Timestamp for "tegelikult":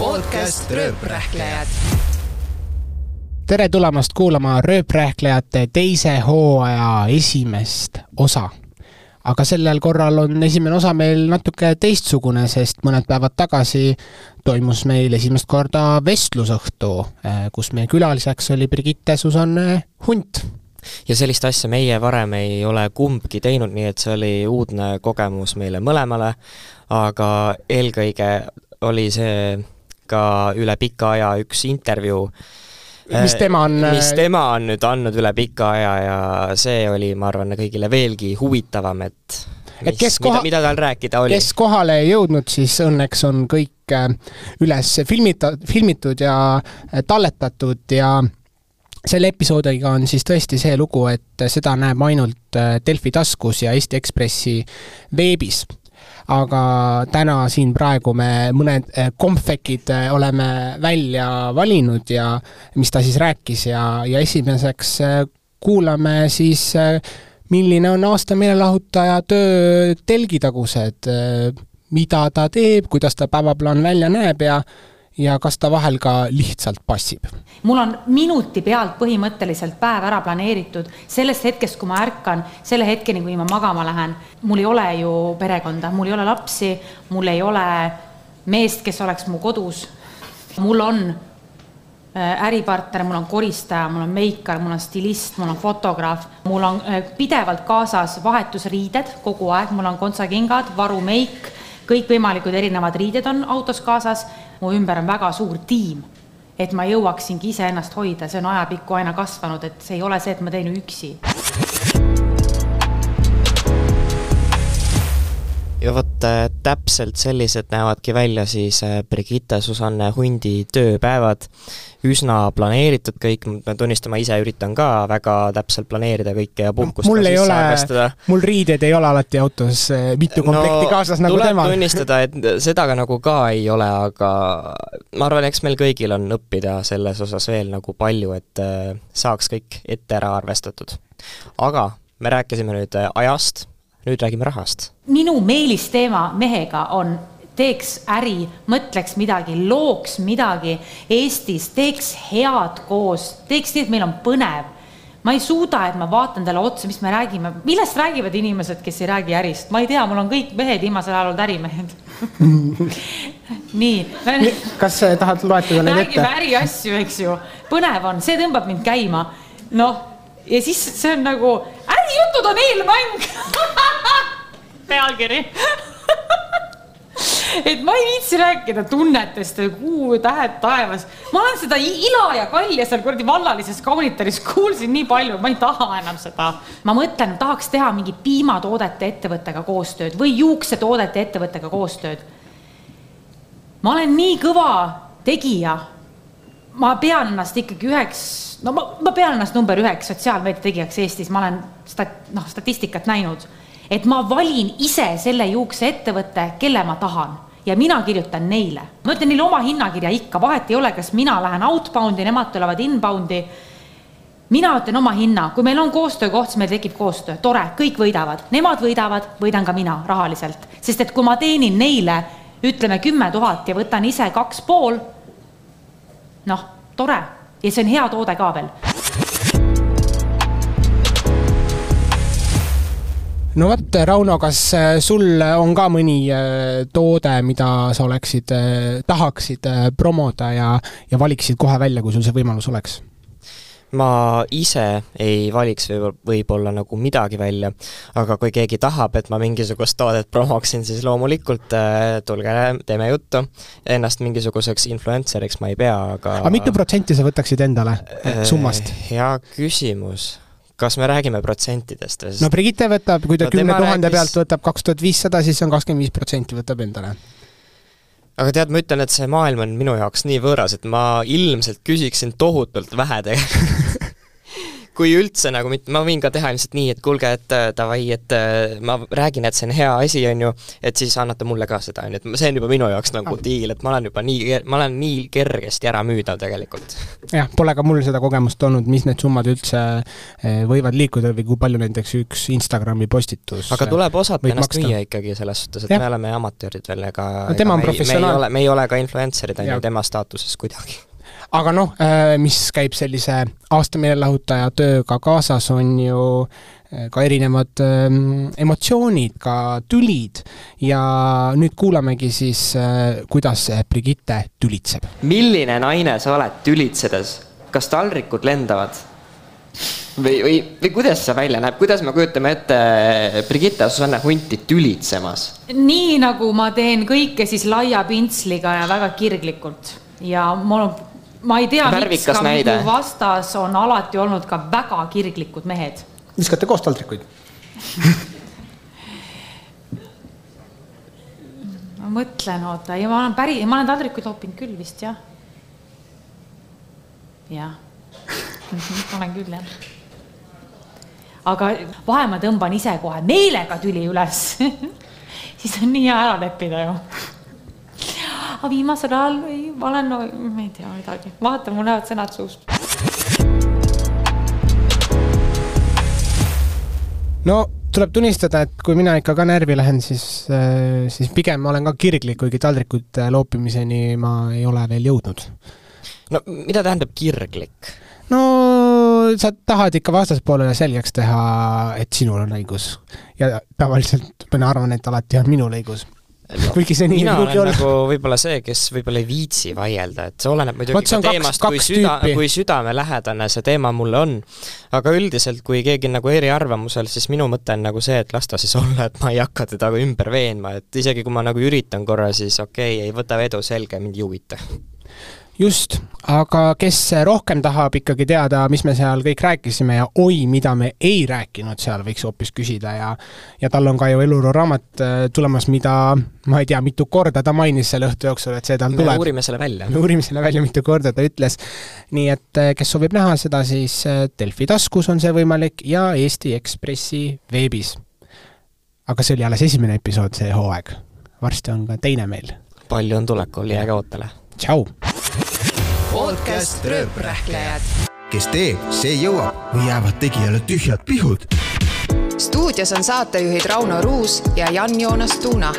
273.28-273.89, 286.42-286.96